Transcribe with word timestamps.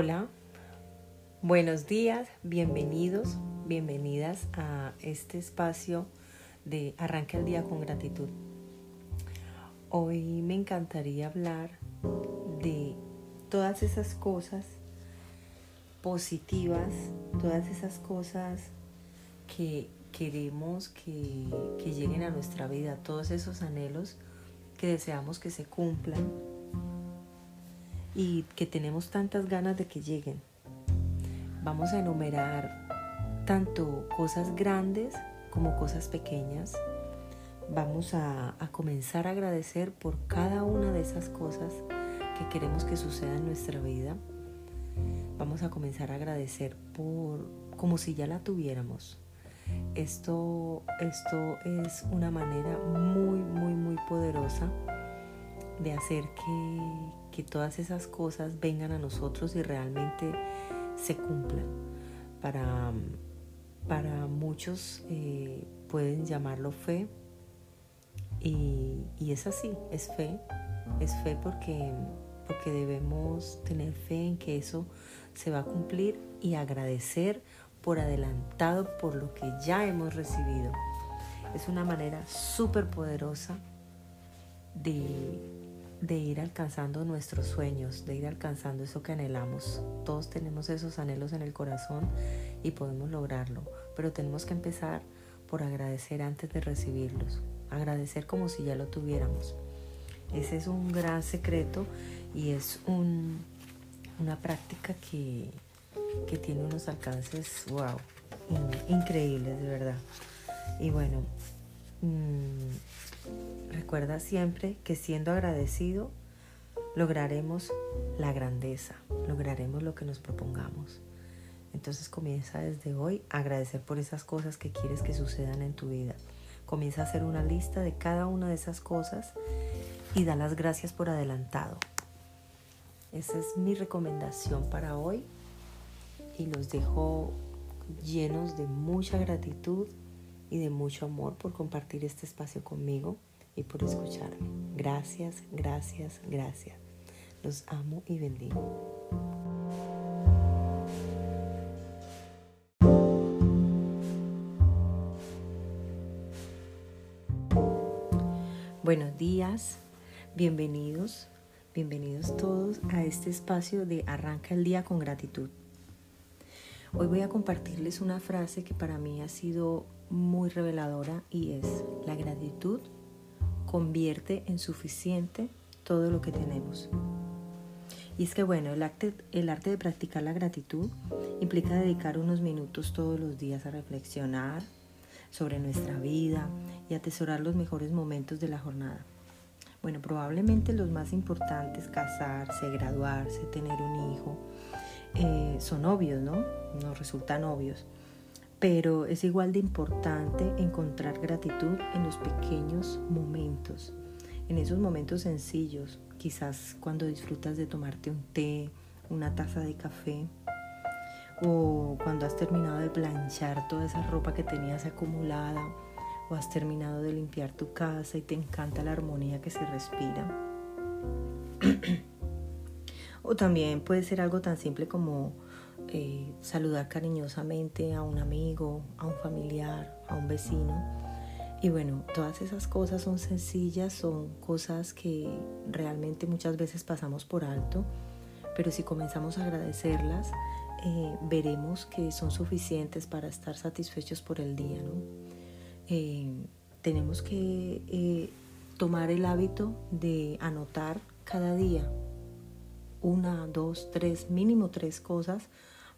Hola, 0.00 0.28
buenos 1.42 1.88
días, 1.88 2.28
bienvenidos, 2.44 3.36
bienvenidas 3.66 4.46
a 4.52 4.92
este 5.00 5.38
espacio 5.38 6.06
de 6.64 6.94
Arranca 6.98 7.36
el 7.36 7.44
día 7.44 7.64
con 7.64 7.80
gratitud. 7.80 8.28
Hoy 9.90 10.40
me 10.42 10.54
encantaría 10.54 11.26
hablar 11.26 11.80
de 12.62 12.94
todas 13.48 13.82
esas 13.82 14.14
cosas 14.14 14.64
positivas, 16.00 16.92
todas 17.40 17.66
esas 17.66 17.98
cosas 17.98 18.68
que 19.48 19.88
queremos 20.12 20.90
que, 20.90 21.48
que 21.82 21.92
lleguen 21.92 22.22
a 22.22 22.30
nuestra 22.30 22.68
vida, 22.68 22.98
todos 23.02 23.32
esos 23.32 23.62
anhelos 23.62 24.16
que 24.76 24.86
deseamos 24.86 25.40
que 25.40 25.50
se 25.50 25.64
cumplan 25.64 26.24
y 28.14 28.42
que 28.54 28.66
tenemos 28.66 29.10
tantas 29.10 29.48
ganas 29.48 29.76
de 29.76 29.86
que 29.86 30.00
lleguen. 30.00 30.40
Vamos 31.62 31.92
a 31.92 31.98
enumerar 31.98 32.88
tanto 33.44 34.08
cosas 34.16 34.54
grandes 34.54 35.14
como 35.50 35.76
cosas 35.76 36.08
pequeñas. 36.08 36.74
Vamos 37.74 38.14
a, 38.14 38.54
comenzar 38.72 39.26
a 39.26 39.30
agradecer 39.30 39.92
por 39.92 40.16
cada 40.26 40.64
una 40.64 40.92
de 40.92 41.00
esas 41.00 41.28
cosas 41.28 41.72
que 42.38 42.48
queremos 42.48 42.84
que 42.84 42.96
suceda 42.96 43.34
en 43.36 43.46
nuestra 43.46 43.80
vida. 43.80 44.16
Vamos 45.38 45.62
a 45.62 45.70
comenzar 45.70 46.10
a 46.10 46.14
agradecer 46.14 46.76
por 46.94 47.48
como 47.76 47.98
si 47.98 48.14
ya 48.14 48.26
la 48.26 48.40
tuviéramos. 48.40 49.18
Esto, 49.94 50.82
esto 51.00 51.58
es 51.64 52.04
una 52.10 52.30
manera 52.30 52.78
muy, 52.78 53.38
muy, 53.40 53.74
muy 53.74 53.96
poderosa 54.08 54.70
de 55.82 55.92
hacer 55.92 56.24
que, 56.34 56.80
que 57.38 57.44
todas 57.44 57.78
esas 57.78 58.08
cosas 58.08 58.58
vengan 58.58 58.90
a 58.90 58.98
nosotros 58.98 59.54
y 59.54 59.62
realmente 59.62 60.32
se 60.96 61.14
cumplan. 61.14 61.66
Para, 62.42 62.90
para 63.86 64.26
muchos 64.26 65.04
eh, 65.08 65.64
pueden 65.86 66.26
llamarlo 66.26 66.72
fe 66.72 67.06
y, 68.40 69.04
y, 69.20 69.30
es 69.30 69.46
así, 69.46 69.70
es 69.92 70.10
fe, 70.16 70.40
es 70.98 71.14
fe 71.22 71.38
porque, 71.40 71.92
porque 72.48 72.72
debemos 72.72 73.62
tener 73.62 73.92
fe 73.92 74.26
en 74.26 74.36
que 74.36 74.58
eso 74.58 74.84
se 75.34 75.52
va 75.52 75.60
a 75.60 75.64
cumplir 75.64 76.18
y 76.40 76.56
agradecer 76.56 77.40
por 77.82 78.00
adelantado 78.00 78.98
por 78.98 79.14
lo 79.14 79.32
que 79.32 79.48
ya 79.64 79.86
hemos 79.86 80.16
recibido. 80.16 80.72
Es 81.54 81.68
una 81.68 81.84
manera 81.84 82.26
súper 82.26 82.90
poderosa 82.90 83.60
de 84.74 85.57
de 86.00 86.16
ir 86.16 86.40
alcanzando 86.40 87.04
nuestros 87.04 87.46
sueños, 87.46 88.06
de 88.06 88.14
ir 88.14 88.26
alcanzando 88.26 88.84
eso 88.84 89.02
que 89.02 89.12
anhelamos. 89.12 89.82
Todos 90.04 90.30
tenemos 90.30 90.68
esos 90.70 90.98
anhelos 90.98 91.32
en 91.32 91.42
el 91.42 91.52
corazón 91.52 92.08
y 92.62 92.70
podemos 92.72 93.10
lograrlo, 93.10 93.62
pero 93.96 94.12
tenemos 94.12 94.44
que 94.44 94.54
empezar 94.54 95.02
por 95.48 95.62
agradecer 95.62 96.22
antes 96.22 96.50
de 96.50 96.60
recibirlos, 96.60 97.40
agradecer 97.70 98.26
como 98.26 98.48
si 98.48 98.64
ya 98.64 98.74
lo 98.74 98.86
tuviéramos. 98.86 99.54
Ese 100.34 100.56
es 100.56 100.66
un 100.66 100.92
gran 100.92 101.22
secreto 101.22 101.86
y 102.34 102.50
es 102.50 102.80
un, 102.86 103.38
una 104.20 104.36
práctica 104.40 104.94
que, 104.94 105.50
que 106.26 106.36
tiene 106.36 106.64
unos 106.64 106.86
alcances, 106.88 107.64
wow, 107.70 107.96
increíbles 108.88 109.60
de 109.60 109.68
verdad. 109.68 109.96
Y 110.78 110.90
bueno, 110.90 111.22
mmm, 112.02 112.70
Recuerda 113.70 114.20
siempre 114.20 114.76
que 114.84 114.96
siendo 114.96 115.32
agradecido 115.32 116.10
lograremos 116.96 117.72
la 118.18 118.32
grandeza, 118.32 118.94
lograremos 119.26 119.82
lo 119.82 119.94
que 119.94 120.04
nos 120.04 120.18
propongamos. 120.18 121.00
Entonces 121.74 122.08
comienza 122.08 122.60
desde 122.60 122.94
hoy 122.94 123.22
a 123.30 123.38
agradecer 123.38 123.80
por 123.80 123.98
esas 123.98 124.24
cosas 124.24 124.56
que 124.56 124.72
quieres 124.72 125.02
que 125.02 125.14
sucedan 125.14 125.62
en 125.62 125.74
tu 125.74 125.88
vida. 125.88 126.14
Comienza 126.66 127.02
a 127.02 127.04
hacer 127.04 127.24
una 127.24 127.42
lista 127.42 127.80
de 127.80 127.94
cada 127.94 128.26
una 128.26 128.48
de 128.48 128.54
esas 128.54 128.80
cosas 128.80 129.32
y 130.14 130.24
da 130.24 130.34
las 130.34 130.56
gracias 130.56 130.92
por 130.92 131.08
adelantado. 131.08 131.78
Esa 133.12 133.38
es 133.38 133.56
mi 133.56 133.74
recomendación 133.74 134.68
para 134.70 134.96
hoy 134.96 135.24
y 136.38 136.46
los 136.46 136.70
dejo 136.70 137.32
llenos 138.04 138.56
de 138.56 138.66
mucha 138.66 139.18
gratitud 139.18 139.86
y 140.50 140.58
de 140.58 140.70
mucho 140.70 141.06
amor 141.06 141.36
por 141.36 141.52
compartir 141.52 142.04
este 142.04 142.26
espacio 142.26 142.62
conmigo 142.62 143.16
y 143.54 143.64
por 143.64 143.82
escucharme. 143.82 144.36
Gracias, 144.76 145.42
gracias, 145.52 146.20
gracias. 146.28 146.76
Los 147.42 147.64
amo 147.68 148.02
y 148.06 148.18
bendigo. 148.18 148.98
Buenos 158.82 159.18
días, 159.18 159.78
bienvenidos, 160.34 161.28
bienvenidos 161.74 162.34
todos 162.38 162.80
a 162.88 163.04
este 163.04 163.28
espacio 163.28 163.84
de 163.84 164.02
Arranca 164.06 164.54
el 164.54 164.64
día 164.64 164.82
con 164.82 164.98
gratitud. 164.98 165.50
Hoy 166.94 167.06
voy 167.06 167.20
a 167.20 167.28
compartirles 167.28 168.00
una 168.00 168.18
frase 168.18 168.64
que 168.64 168.72
para 168.72 168.96
mí 168.96 169.20
ha 169.20 169.28
sido 169.28 169.84
muy 170.08 170.48
reveladora 170.48 171.22
y 171.30 171.52
es 171.52 171.84
la 172.06 172.14
gratitud 172.14 172.80
convierte 173.66 174.42
en 174.46 174.58
suficiente 174.58 175.50
todo 175.82 176.10
lo 176.10 176.22
que 176.22 176.32
tenemos. 176.32 176.88
Y 178.16 178.24
es 178.24 178.34
que 178.34 178.42
bueno, 178.42 178.72
el 178.72 178.82
arte, 178.82 179.12
de 179.30 179.78
practicar 179.78 180.22
la 180.22 180.32
gratitud 180.32 180.90
implica 181.40 181.74
dedicar 181.74 182.16
unos 182.16 182.40
minutos 182.40 182.94
todos 182.94 183.20
los 183.20 183.38
días 183.38 183.66
a 183.66 183.70
reflexionar 183.70 184.62
sobre 185.30 185.58
nuestra 185.58 185.98
vida 185.98 186.48
y 186.88 186.94
atesorar 186.94 187.40
los 187.40 187.54
mejores 187.54 187.92
momentos 187.92 188.40
de 188.40 188.48
la 188.48 188.58
jornada. 188.58 189.04
Bueno, 189.82 190.00
probablemente 190.00 190.72
los 190.72 190.90
más 190.90 191.12
importantes, 191.12 191.86
casarse, 191.86 192.70
graduarse, 192.70 193.40
tener 193.52 193.80
un 193.80 194.12
hijo, 194.12 194.38
eh, 195.18 195.56
son 195.58 195.84
obvios, 195.84 196.22
¿no? 196.22 196.44
Nos 196.82 196.98
resultan 196.98 197.44
obvios 197.44 197.84
pero 198.58 199.06
es 199.06 199.24
igual 199.24 199.52
de 199.52 199.60
importante 199.60 200.44
encontrar 200.58 201.20
gratitud 201.20 201.78
en 201.94 202.02
los 202.02 202.16
pequeños 202.16 202.98
momentos, 203.08 203.92
en 204.48 204.58
esos 204.58 204.78
momentos 204.78 205.22
sencillos, 205.22 205.98
quizás 206.18 206.76
cuando 206.80 207.06
disfrutas 207.06 207.56
de 207.56 207.66
tomarte 207.66 208.10
un 208.10 208.22
té, 208.32 208.70
una 209.10 209.34
taza 209.34 209.60
de 209.60 209.74
café, 209.74 210.26
o 211.42 211.96
cuando 212.02 212.26
has 212.26 212.36
terminado 212.36 212.78
de 212.78 212.90
planchar 212.90 213.68
toda 213.68 213.84
esa 213.84 214.02
ropa 214.10 214.34
que 214.34 214.42
tenías 214.42 214.86
acumulada, 214.86 215.62
o 216.28 216.34
has 216.34 216.50
terminado 216.50 217.00
de 217.00 217.12
limpiar 217.12 217.52
tu 217.52 217.72
casa 217.72 218.18
y 218.18 218.22
te 218.22 218.34
encanta 218.34 218.82
la 218.82 218.92
armonía 218.92 219.40
que 219.40 219.50
se 219.50 219.64
respira. 219.66 220.28
O 223.28 223.36
también 223.36 223.82
puede 223.82 224.02
ser 224.02 224.22
algo 224.22 224.40
tan 224.40 224.56
simple 224.56 224.88
como 224.88 225.34
eh, 225.88 226.32
saludar 226.40 226.88
cariñosamente 226.88 227.92
a 227.92 228.00
un 228.00 228.16
amigo, 228.16 228.80
a 228.96 229.06
un 229.06 229.12
familiar, 229.22 230.02
a 230.08 230.14
un 230.14 230.28
vecino. 230.28 230.82
Y 231.60 231.68
bueno, 231.68 232.04
todas 232.14 232.40
esas 232.40 232.66
cosas 232.66 233.02
son 233.02 233.18
sencillas, 233.18 233.92
son 233.92 234.28
cosas 234.40 234.94
que 234.94 235.28
realmente 235.70 236.26
muchas 236.26 236.56
veces 236.56 236.84
pasamos 236.84 237.26
por 237.26 237.44
alto, 237.44 237.84
pero 238.56 238.70
si 238.70 238.82
comenzamos 238.82 239.36
a 239.36 239.44
agradecerlas, 239.44 240.30
eh, 240.86 241.14
veremos 241.28 241.84
que 241.84 242.10
son 242.12 242.30
suficientes 242.30 243.06
para 243.06 243.28
estar 243.28 243.58
satisfechos 243.58 244.22
por 244.22 244.40
el 244.40 244.56
día. 244.56 244.80
¿no? 244.80 245.02
Eh, 245.88 246.30
tenemos 246.80 247.20
que 247.20 248.32
tomar 248.78 249.10
el 249.10 249.26
hábito 249.26 249.74
de 249.90 250.38
anotar 250.40 251.02
cada 251.24 251.54
día 251.54 251.90
una, 253.02 253.46
dos, 253.46 253.90
tres, 253.90 254.30
mínimo 254.30 254.70
tres 254.70 255.00
cosas 255.00 255.48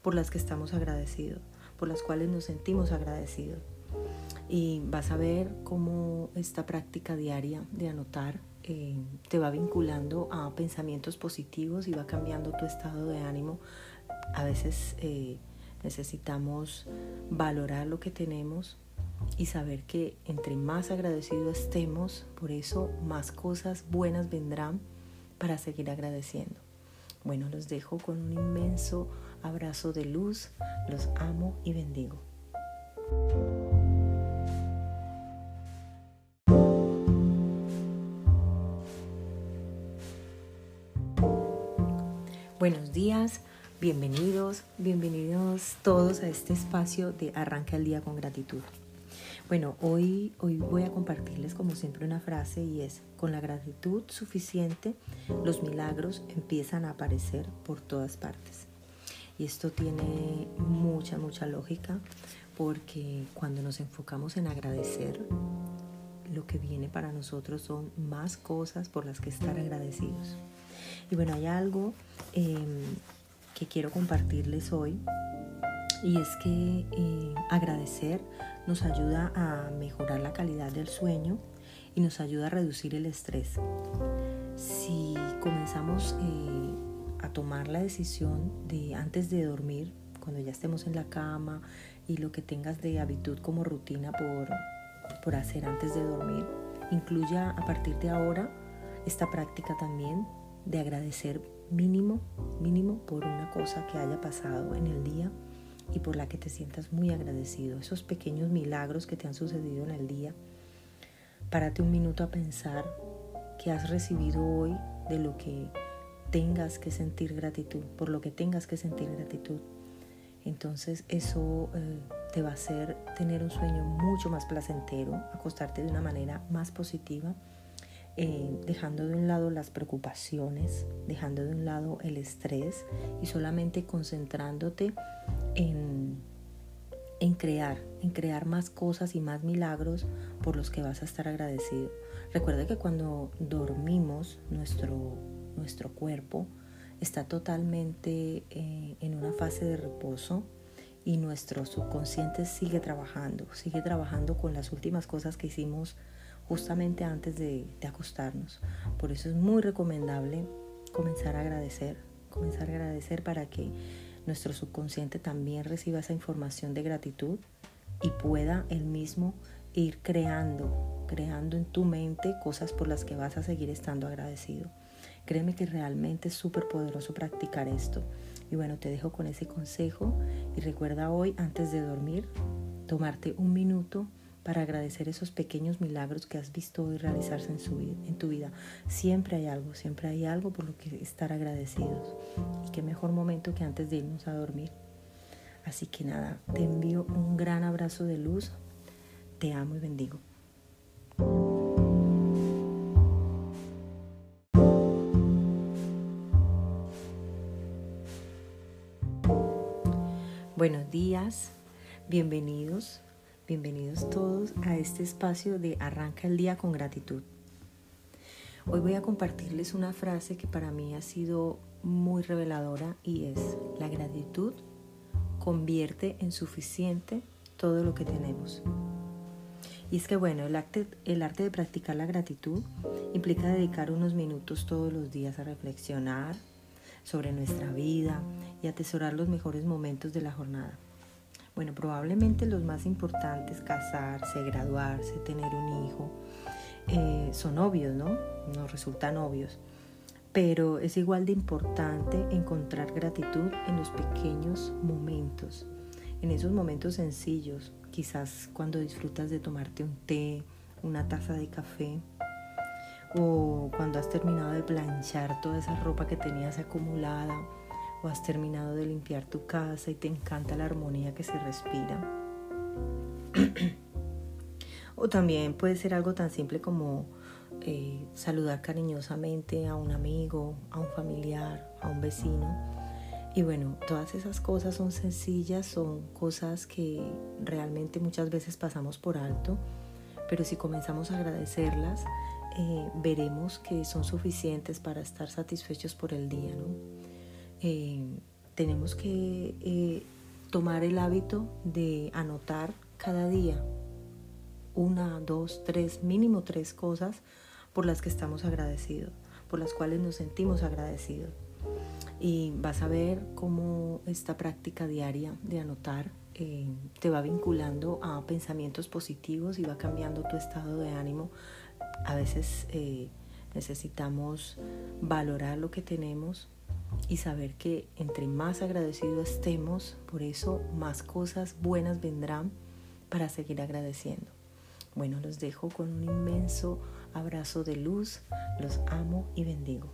por 0.03 0.15
las 0.15 0.31
que 0.31 0.39
estamos 0.39 0.75
agradecidos, 0.75 1.41
por 1.79 1.89
las 1.89 2.03
cuales 2.03 2.29
nos 2.29 2.45
sentimos 2.45 2.93
agradecidos. 2.93 3.61
Y 4.49 4.83
vas 4.87 5.11
a 5.11 5.17
ver 5.17 5.51
cómo 5.65 6.31
esta 6.35 6.67
práctica 6.67 7.17
diaria 7.17 7.65
de 7.73 7.89
anotar 7.89 8.41
eh, 8.63 8.95
te 9.29 9.39
va 9.39 9.51
vinculando 9.51 10.29
a 10.31 10.55
pensamientos 10.55 11.17
positivos 11.17 11.89
y 11.89 11.93
va 11.93 12.07
cambiando 12.07 12.53
tu 12.53 12.67
estado 12.67 13.07
de 13.07 13.19
ánimo. 13.19 13.59
A 14.35 14.45
veces 14.45 14.97
eh, 14.99 15.39
necesitamos 15.83 16.87
valorar 17.31 17.87
lo 17.87 18.01
que 18.01 18.11
tenemos 18.11 18.77
y 19.37 19.47
saber 19.47 19.83
que 19.85 20.17
entre 20.25 20.57
más 20.57 20.91
agradecidos 20.91 21.59
estemos, 21.59 22.27
por 22.39 22.51
eso 22.51 22.91
más 23.05 23.33
cosas 23.33 23.85
buenas 23.91 24.31
vendrán 24.31 24.81
para 25.39 25.59
seguir 25.59 25.91
agradeciendo. 25.91 26.70
Bueno, 27.25 27.49
los 27.51 27.69
dejo 27.69 27.99
con 27.99 28.21
un 28.21 28.33
inmenso 28.33 29.09
abrazo 29.43 29.93
de 29.93 30.05
luz. 30.05 30.51
Los 30.89 31.09
amo 31.17 31.61
y 31.65 31.73
bendigo. 31.73 32.23
Buenos 42.59 42.93
días, 42.93 43.41
Bienvenidos, 43.81 44.65
bienvenidos 44.77 45.77
todos 45.81 46.21
a 46.23 46.29
este 46.29 46.53
espacio 46.53 47.13
de 47.13 47.33
Arranca 47.35 47.77
el 47.77 47.85
día 47.87 48.03
con 48.03 48.15
gratitud. 48.15 48.61
Bueno, 49.51 49.75
hoy, 49.81 50.33
hoy 50.39 50.59
voy 50.59 50.85
a 50.85 50.93
compartirles 50.93 51.55
como 51.55 51.75
siempre 51.75 52.07
una 52.07 52.21
frase 52.21 52.63
y 52.63 52.83
es, 52.83 53.03
con 53.17 53.33
la 53.33 53.41
gratitud 53.41 54.05
suficiente, 54.07 54.95
los 55.45 55.61
milagros 55.65 56.23
empiezan 56.29 56.85
a 56.85 56.91
aparecer 56.91 57.47
por 57.67 57.81
todas 57.81 58.17
partes. 58.17 58.69
Y 59.41 59.45
esto 59.45 59.73
tiene 59.73 60.47
mucha, 60.59 61.19
mucha 61.19 61.47
lógica 61.47 61.99
porque 62.57 63.25
cuando 63.35 63.61
nos 63.61 63.81
enfocamos 63.81 64.37
en 64.37 64.47
agradecer, 64.47 65.19
lo 66.33 66.47
que 66.47 66.59
viene 66.59 66.89
para 66.89 67.11
nosotros 67.11 67.61
son 67.61 67.91
más 67.97 68.37
cosas 68.37 68.89
por 68.89 69.05
las 69.05 69.21
que 69.21 69.31
estar 69.31 69.59
agradecidos. 69.59 70.37
Y 71.11 71.17
bueno, 71.17 71.35
hay 71.35 71.47
algo 71.47 71.93
em, 72.35 72.85
que 73.59 73.67
quiero 73.67 73.91
compartirles 73.91 74.73
hoy 74.73 74.97
y 76.05 76.21
es 76.21 76.29
que 76.37 76.87
eh, 76.93 77.35
agradecer 77.51 78.21
nos 78.67 78.83
ayuda 78.83 79.33
a 79.35 79.71
mejorar 79.71 80.21
la 80.21 80.33
calidad 80.33 80.71
del 80.73 80.89
sueño 80.89 81.39
y 81.95 82.01
nos 82.01 82.21
ayuda 82.21 82.47
a 82.47 82.51
reducir 82.51 82.95
el 82.95 83.07
estrés. 83.07 83.59
Si 84.57 85.15
comenzamos 85.41 86.17
eh, 86.21 86.75
a 87.23 87.33
tomar 87.33 87.69
la 87.69 87.81
decisión 87.81 88.53
de 88.69 88.95
antes 88.95 89.31
de 89.31 89.45
dormir, 89.45 89.93
cuando 90.21 90.41
ya 90.41 90.51
estemos 90.51 90.87
en 90.87 90.95
la 90.95 91.05
cama 91.05 91.63
y 92.07 92.19
lo 92.19 92.31
que 92.31 92.43
tengas 92.43 92.81
de 92.83 93.01
habitud 93.01 93.39
como 93.39 93.65
rutina 93.65 94.13
por, 94.13 94.49
por 95.25 95.35
hacer 95.35 95.65
antes 95.65 95.95
de 95.95 96.03
dormir, 96.03 96.47
incluya 96.91 97.51
a 97.51 97.65
partir 97.67 97.97
de 97.97 98.11
ahora 98.11 98.51
esta 99.07 99.31
práctica 99.31 99.77
también 99.79 100.27
de 100.67 100.81
agradecer 100.81 101.41
mínimo, 101.71 102.21
mínimo 102.61 102.99
por 103.07 103.25
una 103.25 103.51
cosa 103.51 103.87
que 103.87 103.99
haya 103.99 104.21
pasado 104.21 104.75
en 104.75 104.87
el 104.87 105.03
día 105.05 105.31
y 105.95 106.01
por 106.01 106.17
la 106.17 106.29
que 106.29 106.39
te 106.39 106.49
sientas 106.49 106.93
muy 106.93 107.11
agradecido. 107.11 107.79
Esos 107.79 108.03
pequeños 108.03 108.51
milagros 108.51 109.07
que 109.07 109.17
te 109.17 109.27
han 109.27 109.35
sucedido 109.35 109.85
en 109.85 109.91
el 109.91 110.07
día. 110.07 110.35
Párate 111.51 111.83
un 111.83 111.91
minuto 111.91 112.23
a 112.23 112.29
pensar 112.29 112.85
que 113.63 113.71
has 113.71 113.91
recibido 113.91 114.45
hoy 114.45 114.77
de 115.09 115.19
lo 115.19 115.37
que 115.37 115.67
tengas 116.31 116.79
que 116.79 116.91
sentir 116.91 117.35
gratitud, 117.35 117.83
por 117.97 118.09
lo 118.09 118.21
que 118.21 118.31
tengas 118.31 118.67
que 118.67 118.77
sentir 118.77 119.11
gratitud. 119.11 119.61
Entonces 120.45 121.05
eso 121.09 121.69
eh, 121.75 121.99
te 122.33 122.43
va 122.43 122.51
a 122.51 122.55
hacer 122.55 122.97
tener 123.17 123.43
un 123.43 123.51
sueño 123.51 123.85
mucho 123.85 124.31
más 124.31 124.47
placentero, 124.47 125.15
acostarte 125.35 125.83
de 125.83 125.91
una 125.91 126.01
manera 126.01 126.43
más 126.51 126.71
positiva, 126.71 127.35
eh, 128.17 128.61
dejando 128.67 129.07
de 129.07 129.15
un 129.15 129.29
lado 129.29 129.51
las 129.51 129.71
preocupaciones, 129.71 130.87
dejando 131.07 131.45
de 131.45 131.51
un 131.51 131.65
lado 131.65 131.99
el 132.03 132.17
estrés 132.17 132.85
y 133.23 133.27
solamente 133.27 133.85
concentrándote 133.85 134.93
en, 135.55 136.19
en 137.21 137.35
crear, 137.35 137.79
en 138.03 138.11
crear 138.11 138.47
más 138.47 138.71
cosas 138.71 139.15
y 139.15 139.21
más 139.21 139.43
milagros 139.43 140.07
por 140.43 140.57
los 140.57 140.71
que 140.71 140.83
vas 140.83 141.03
a 141.03 141.05
estar 141.05 141.29
agradecido. 141.29 141.91
Recuerda 142.33 142.67
que 142.67 142.77
cuando 142.77 143.31
dormimos, 143.39 144.39
nuestro, 144.51 145.17
nuestro 145.57 145.91
cuerpo 145.91 146.47
está 147.01 147.25
totalmente 147.25 148.45
eh, 148.51 148.97
en 149.01 149.15
una 149.15 149.33
fase 149.33 149.65
de 149.65 149.77
reposo 149.77 150.45
y 151.05 151.17
nuestro 151.17 151.67
subconsciente 151.67 152.45
sigue 152.45 152.81
trabajando, 152.81 153.47
sigue 153.53 153.83
trabajando 153.83 154.37
con 154.37 154.55
las 154.55 154.73
últimas 154.73 155.07
cosas 155.07 155.37
que 155.37 155.47
hicimos 155.47 155.97
justamente 156.49 157.05
antes 157.05 157.37
de, 157.37 157.67
de 157.81 157.87
acostarnos. 157.89 158.61
Por 158.99 159.13
eso 159.13 159.29
es 159.29 159.35
muy 159.35 159.63
recomendable 159.63 160.47
comenzar 160.93 161.37
a 161.37 161.41
agradecer, 161.41 161.97
comenzar 162.29 162.69
a 162.71 162.75
agradecer 162.75 163.23
para 163.23 163.47
que 163.47 163.71
nuestro 164.27 164.53
subconsciente 164.53 165.19
también 165.19 165.65
reciba 165.65 166.01
esa 166.01 166.13
información 166.13 166.75
de 166.75 166.83
gratitud 166.83 167.39
y 168.03 168.11
pueda 168.11 168.65
él 168.69 168.85
mismo 168.85 169.35
ir 169.73 169.99
creando, 170.03 171.05
creando 171.07 171.57
en 171.57 171.65
tu 171.65 171.85
mente 171.85 172.35
cosas 172.43 172.73
por 172.73 172.89
las 172.89 173.05
que 173.05 173.17
vas 173.17 173.37
a 173.37 173.43
seguir 173.43 173.71
estando 173.71 174.07
agradecido. 174.07 174.71
Créeme 175.27 175.55
que 175.55 175.67
realmente 175.67 176.29
es 176.29 176.35
súper 176.35 176.67
poderoso 176.69 177.15
practicar 177.15 177.69
esto. 177.69 178.03
Y 178.51 178.57
bueno, 178.57 178.79
te 178.79 178.91
dejo 178.91 179.13
con 179.13 179.27
ese 179.27 179.47
consejo 179.47 180.19
y 180.57 180.61
recuerda 180.61 181.11
hoy, 181.11 181.35
antes 181.37 181.73
de 181.73 181.81
dormir, 181.81 182.29
tomarte 182.87 183.35
un 183.39 183.53
minuto 183.53 184.09
para 184.43 184.63
agradecer 184.63 185.09
esos 185.09 185.31
pequeños 185.31 185.81
milagros 185.81 186.27
que 186.27 186.39
has 186.39 186.53
visto 186.53 186.85
hoy 186.85 186.97
realizarse 186.97 187.51
en, 187.51 188.17
tu 188.17 188.29
vida. 188.29 188.51
Siempre 188.89 189.37
hay 189.37 189.47
algo, 189.47 189.75
siempre 189.75 190.09
hay 190.09 190.25
algo 190.25 190.51
por 190.51 190.65
lo 190.65 190.77
que 190.77 190.97
estar 191.01 191.33
agradecidos. 191.33 192.17
Y 192.67 192.71
qué 192.71 192.83
mejor 192.83 193.13
momento 193.13 193.55
que 193.55 193.65
antes 193.65 193.91
de 193.91 193.99
irnos 193.99 194.27
a 194.27 194.35
dormir. 194.35 194.71
Así 195.65 195.87
que 195.87 196.05
nada, 196.05 196.41
te 196.55 196.65
envío 196.65 197.05
un 197.05 197.37
gran 197.37 197.65
abrazo 197.65 198.05
de 198.05 198.19
luz. 198.19 198.51
Te 199.39 199.53
amo 199.53 199.77
y 199.77 199.79
bendigo. 199.79 200.21
Buenos 210.61 210.91
días, 210.91 211.53
bienvenidos 212.11 213.01
Bienvenidos 213.49 214.11
todos 214.11 214.53
a 214.63 214.77
este 214.77 215.03
espacio 215.03 215.59
de 215.59 215.79
Arranca 215.81 216.29
el 216.29 216.37
día 216.37 216.59
con 216.59 216.71
gratitud. 216.71 217.23
Hoy 218.67 218.81
voy 218.81 218.93
a 218.93 219.01
compartirles 219.01 219.73
una 219.73 219.95
frase 219.95 220.37
que 220.37 220.47
para 220.47 220.71
mí 220.71 220.95
ha 220.95 221.01
sido 221.01 221.59
muy 221.83 222.21
reveladora 222.23 222.95
y 223.03 223.25
es, 223.25 223.57
la 223.79 223.89
gratitud 223.89 224.53
convierte 225.39 226.19
en 226.19 226.31
suficiente 226.31 227.23
todo 227.57 227.83
lo 227.83 227.95
que 227.95 228.05
tenemos. 228.05 228.63
Y 229.91 229.97
es 229.97 230.09
que 230.09 230.17
bueno, 230.17 230.45
el 230.45 230.57
arte, 230.57 230.87
el 231.07 231.23
arte 231.23 231.43
de 231.43 231.51
practicar 231.51 231.97
la 231.97 232.05
gratitud 232.05 232.63
implica 233.15 233.49
dedicar 233.49 233.91
unos 233.91 234.13
minutos 234.13 234.67
todos 234.67 234.93
los 234.93 235.11
días 235.11 235.39
a 235.39 235.45
reflexionar 235.45 236.37
sobre 237.05 237.33
nuestra 237.33 237.71
vida 237.73 238.23
y 238.63 238.69
atesorar 238.69 239.15
los 239.15 239.29
mejores 239.29 239.65
momentos 239.65 240.13
de 240.13 240.21
la 240.21 240.33
jornada. 240.33 240.79
Bueno, 241.55 241.75
probablemente 241.75 242.47
los 242.47 242.63
más 242.63 242.87
importantes, 242.87 243.61
casarse, 243.61 244.43
graduarse, 244.45 245.13
tener 245.19 245.55
un 245.55 245.85
hijo, 245.85 246.11
eh, 246.89 247.29
son 247.33 247.59
obvios, 247.59 247.95
¿no? 247.95 248.17
Nos 248.55 248.71
resultan 248.73 249.17
obvios. 249.17 249.59
Pero 250.33 250.79
es 250.79 250.97
igual 250.97 251.27
de 251.27 251.33
importante 251.33 252.25
encontrar 252.31 252.93
gratitud 252.93 253.51
en 253.67 253.77
los 253.77 253.91
pequeños 253.91 254.73
momentos, 254.83 255.67
en 256.23 256.31
esos 256.31 256.53
momentos 256.53 256.95
sencillos, 256.95 257.73
quizás 257.91 258.49
cuando 258.53 258.79
disfrutas 258.79 259.31
de 259.31 259.41
tomarte 259.41 259.83
un 259.83 259.97
té, 260.07 260.45
una 260.83 261.09
taza 261.09 261.33
de 261.33 261.49
café, 261.49 262.01
o 263.15 263.71
cuando 263.77 263.99
has 263.99 264.09
terminado 264.09 264.53
de 264.53 264.63
planchar 264.63 265.41
toda 265.41 265.59
esa 265.59 265.75
ropa 265.83 266.07
que 266.07 266.17
tenías 266.17 266.59
acumulada 266.59 267.35
o 268.03 268.09
has 268.09 268.23
terminado 268.23 268.75
de 268.75 268.87
limpiar 268.87 269.25
tu 269.25 269.47
casa 269.47 269.91
y 269.91 269.95
te 269.95 270.09
encanta 270.09 270.57
la 270.57 270.65
armonía 270.65 271.15
que 271.15 271.23
se 271.23 271.39
respira. 271.39 272.01
o 274.97 275.09
también 275.09 275.55
puede 275.55 275.77
ser 275.77 275.95
algo 275.95 276.15
tan 276.15 276.31
simple 276.31 276.61
como 276.61 277.07
eh, 277.63 278.07
saludar 278.15 278.63
cariñosamente 278.63 279.67
a 279.67 279.75
un 279.75 279.91
amigo, 279.91 280.55
a 280.71 280.79
un 280.79 280.87
familiar, 280.87 281.77
a 281.83 281.89
un 281.89 282.01
vecino. 282.01 282.57
Y 283.35 283.43
bueno, 283.43 283.77
todas 283.87 284.15
esas 284.15 284.41
cosas 284.41 284.75
son 284.75 284.93
sencillas, 284.93 285.67
son 285.67 286.03
cosas 286.15 286.67
que 286.67 287.03
realmente 287.45 288.01
muchas 288.01 288.31
veces 288.31 288.57
pasamos 288.57 288.99
por 288.99 289.19
alto, 289.19 289.57
pero 290.29 290.45
si 290.45 290.57
comenzamos 290.57 291.11
a 291.11 291.19
agradecerlas, 291.19 292.05
eh, 292.57 292.89
veremos 292.97 293.59
que 293.59 293.85
son 293.85 294.05
suficientes 294.05 294.81
para 294.81 295.01
estar 295.01 295.31
satisfechos 295.31 295.95
por 295.95 296.13
el 296.13 296.29
día, 296.29 296.55
¿no? 296.55 296.67
Eh, 297.63 298.03
tenemos 298.55 298.95
que 298.95 299.55
eh, 299.61 300.03
tomar 300.51 300.85
el 300.85 300.99
hábito 300.99 301.47
de 301.65 302.11
anotar 302.15 302.73
cada 302.97 303.29
día 303.29 303.65
una, 304.75 305.21
dos, 305.21 305.63
tres, 305.65 306.03
mínimo 306.03 306.43
tres 306.43 306.75
cosas 306.75 307.23
por 307.73 307.87
las 307.87 308.03
que 308.03 308.09
estamos 308.09 308.45
agradecidos, 308.45 309.13
por 309.49 309.59
las 309.59 309.73
cuales 309.73 310.01
nos 310.01 310.17
sentimos 310.17 310.63
agradecidos. 310.63 311.31
Y 312.19 312.53
vas 312.57 312.83
a 312.83 312.89
ver 312.89 313.23
cómo 313.35 314.01
esta 314.07 314.37
práctica 314.37 314.87
diaria 314.87 315.35
de 315.43 315.61
anotar 315.61 316.13
eh, 316.35 316.67
te 317.01 317.11
va 317.11 317.21
vinculando 317.21 317.99
a 318.03 318.27
pensamientos 318.27 318.89
positivos 318.89 319.59
y 319.59 319.65
va 319.65 319.77
cambiando 319.77 320.23
tu 320.23 320.37
estado 320.37 320.79
de 320.79 320.91
ánimo. 320.91 321.31
A 322.05 322.15
veces 322.15 322.67
necesitamos 323.55 324.59
valorar 325.01 325.59
lo 325.59 325.71
que 325.71 325.83
tenemos, 325.83 326.49
y 327.09 327.19
saber 327.19 327.55
que 327.55 327.89
entre 327.97 328.27
más 328.27 328.63
agradecidos 328.63 329.31
estemos, 329.31 329.97
por 330.11 330.23
eso 330.23 330.61
más 330.77 331.03
cosas 331.03 331.57
buenas 331.61 332.01
vendrán 332.01 332.51
para 333.09 333.29
seguir 333.29 333.61
agradeciendo. 333.61 334.27
Bueno, 334.95 335.19
los 335.21 335.39
dejo 335.39 335.69
con 335.69 335.91
un 335.91 336.05
inmenso 336.05 336.79
abrazo 337.15 337.65
de 337.65 337.77
luz, 337.77 338.21
los 338.61 338.81
amo 338.89 339.27
y 339.35 339.45
bendigo. 339.45 339.89